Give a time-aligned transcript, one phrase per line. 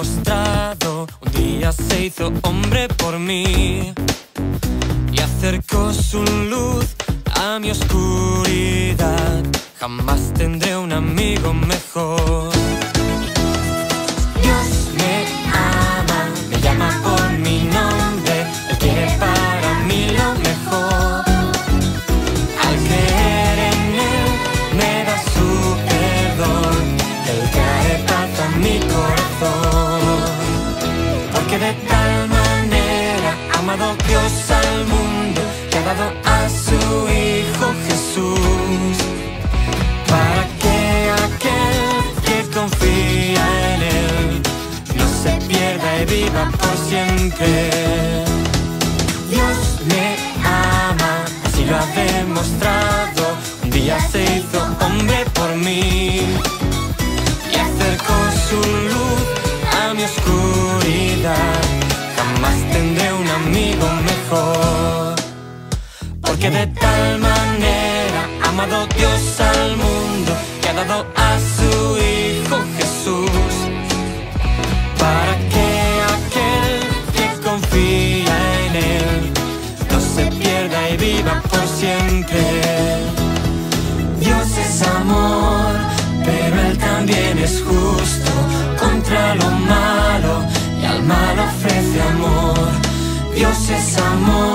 [0.00, 3.92] Un día se hizo hombre por mí
[5.12, 6.94] y acercó su luz
[7.34, 9.42] a mi oscuridad.
[9.80, 12.37] Jamás tendré un amigo mejor.
[34.78, 35.40] Al mundo,
[35.70, 36.78] que ha dado a su
[37.10, 38.96] Hijo Jesús,
[40.06, 40.78] para que
[41.26, 41.86] aquel
[42.26, 44.42] que confía en Él
[44.96, 47.70] no se pierda y viva por siempre.
[49.30, 49.58] Dios
[49.90, 51.12] me ama,
[51.46, 53.22] así lo ha demostrado.
[53.64, 56.20] Un día se hizo hombre por mí
[57.52, 58.16] y acercó
[58.48, 58.87] su
[66.20, 72.58] Porque de tal manera ha amado Dios al mundo que ha dado a su Hijo
[72.76, 73.30] Jesús
[74.98, 75.68] para que
[76.14, 76.76] aquel
[77.14, 79.32] que confía en Él
[79.90, 82.77] no se pierda y viva por siempre.
[94.00, 94.47] Amor,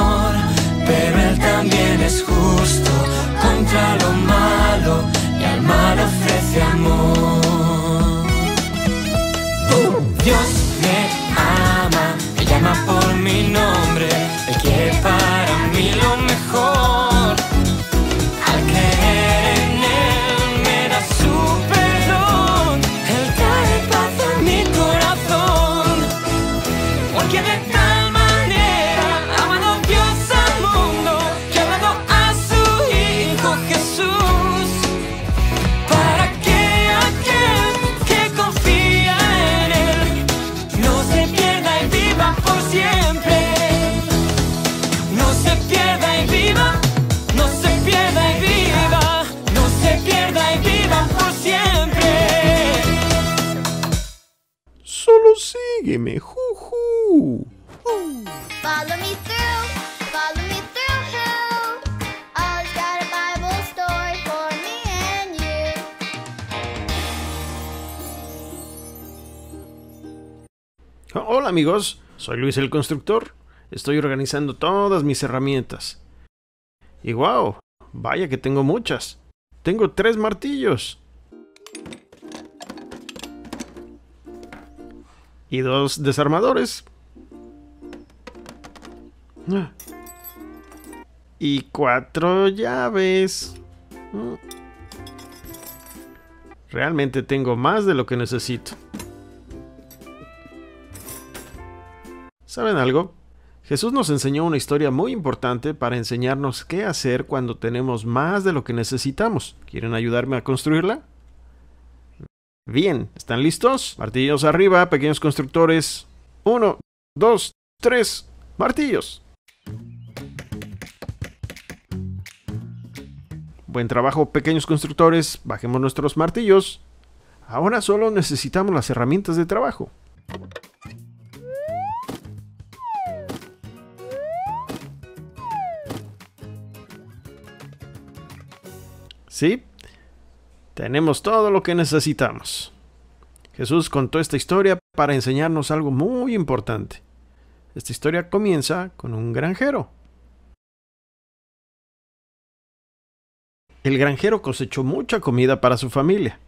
[55.94, 57.46] sígueme, juju.
[58.62, 59.64] Follow me through,
[60.12, 61.81] follow me through hell.
[62.36, 65.74] Always got a Bible story for me and you.
[71.14, 73.36] Hola amigos, soy Luis el Constructor.
[73.72, 76.02] Estoy organizando todas mis herramientas.
[77.04, 77.58] Y wow,
[77.92, 79.20] vaya que tengo muchas.
[79.62, 81.03] Tengo tres martillos.
[85.53, 86.84] Y dos desarmadores.
[91.38, 93.53] Y cuatro llaves.
[96.72, 98.72] Realmente tengo más de lo que necesito.
[102.47, 103.13] ¿Saben algo?
[103.62, 108.53] Jesús nos enseñó una historia muy importante para enseñarnos qué hacer cuando tenemos más de
[108.53, 109.56] lo que necesitamos.
[109.68, 111.03] ¿Quieren ayudarme a construirla?
[112.66, 113.96] Bien, ¿están listos?
[114.00, 116.07] Martillos arriba, pequeños constructores.
[116.46, 116.79] Uno,
[117.13, 117.51] dos,
[117.81, 119.22] tres, martillos.
[123.68, 125.41] Buen trabajo, pequeños constructores.
[125.44, 126.79] Bajemos nuestros martillos.
[127.47, 129.90] Ahora solo necesitamos las herramientas de trabajo.
[139.27, 139.63] ¿Sí?
[140.74, 142.74] Tenemos todo lo que necesitamos.
[143.54, 147.04] Jesús contó esta historia para enseñarnos algo muy importante.
[147.75, 149.90] Esta historia comienza con un granjero.
[153.84, 156.40] El granjero cosechó mucha comida para su familia.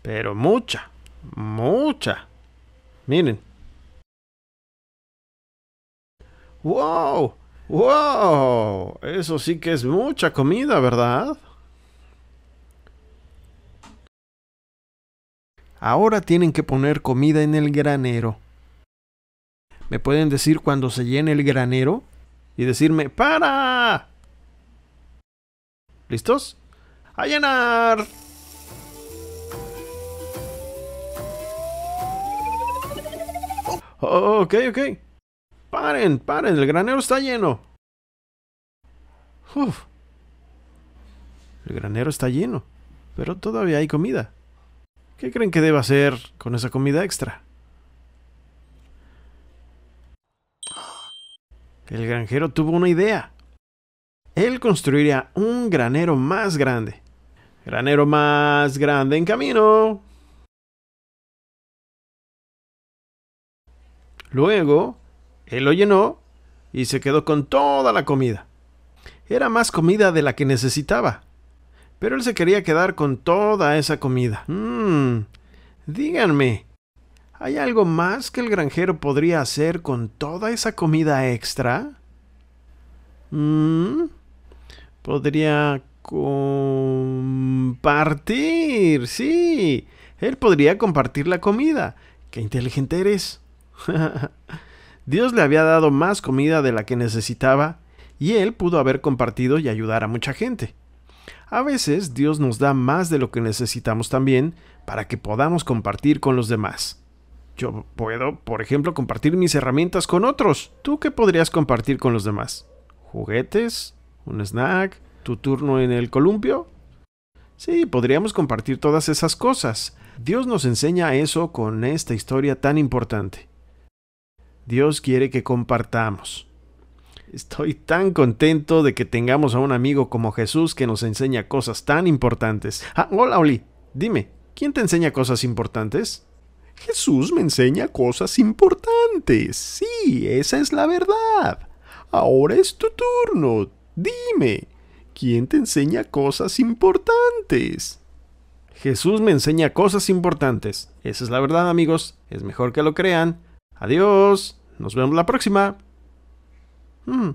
[0.00, 0.90] Pero mucha,
[1.34, 2.28] mucha.
[3.06, 3.40] Miren.
[6.62, 7.34] ¡Wow!
[7.68, 8.98] ¡Wow!
[9.02, 11.36] Eso sí que es mucha comida, ¿verdad?
[15.86, 18.38] Ahora tienen que poner comida en el granero.
[19.90, 22.02] ¿Me pueden decir cuando se llene el granero?
[22.56, 24.08] Y decirme, ¡para!
[26.08, 26.56] ¿Listos?
[27.14, 28.06] ¡A llenar!
[34.00, 34.78] Oh, ok, ok.
[35.68, 37.60] Paren, paren, el granero está lleno.
[39.54, 39.84] Uf.
[41.66, 42.62] El granero está lleno,
[43.16, 44.33] pero todavía hay comida.
[45.24, 47.40] ¿Qué creen que deba hacer con esa comida extra?
[51.88, 53.32] El granjero tuvo una idea.
[54.34, 57.00] Él construiría un granero más grande.
[57.64, 60.02] Granero más grande en camino.
[64.30, 64.98] Luego,
[65.46, 66.18] él lo llenó
[66.70, 68.46] y se quedó con toda la comida.
[69.26, 71.22] Era más comida de la que necesitaba.
[72.04, 74.44] Pero él se quería quedar con toda esa comida.
[74.46, 75.20] Mmm.
[75.86, 76.66] Díganme,
[77.32, 81.92] ¿hay algo más que el granjero podría hacer con toda esa comida extra?
[83.30, 84.08] Mmm.
[85.00, 87.38] Podría compartir.
[89.06, 91.96] Sí, él podría compartir la comida.
[92.30, 93.40] Qué inteligente eres.
[95.06, 97.78] Dios le había dado más comida de la que necesitaba
[98.18, 100.74] y él pudo haber compartido y ayudar a mucha gente.
[101.46, 104.54] A veces Dios nos da más de lo que necesitamos también
[104.86, 107.02] para que podamos compartir con los demás.
[107.56, 110.72] Yo puedo, por ejemplo, compartir mis herramientas con otros.
[110.82, 112.66] ¿Tú qué podrías compartir con los demás?
[113.12, 113.94] ¿Juguetes?
[114.26, 115.00] ¿Un snack?
[115.22, 116.66] ¿Tu turno en el columpio?
[117.56, 119.96] Sí, podríamos compartir todas esas cosas.
[120.18, 123.48] Dios nos enseña eso con esta historia tan importante.
[124.66, 126.48] Dios quiere que compartamos.
[127.34, 131.84] Estoy tan contento de que tengamos a un amigo como Jesús que nos enseña cosas
[131.84, 132.84] tan importantes.
[132.94, 133.64] Ah, hola, Oli.
[133.92, 136.24] Dime, ¿quién te enseña cosas importantes?
[136.76, 139.56] Jesús me enseña cosas importantes.
[139.56, 141.68] Sí, esa es la verdad.
[142.12, 143.68] Ahora es tu turno.
[143.96, 144.68] Dime,
[145.12, 147.98] ¿quién te enseña cosas importantes?
[148.74, 150.88] Jesús me enseña cosas importantes.
[151.02, 152.16] Esa es la verdad, amigos.
[152.30, 153.40] Es mejor que lo crean.
[153.74, 154.60] Adiós.
[154.78, 155.78] Nos vemos la próxima.
[157.06, 157.30] Hmm.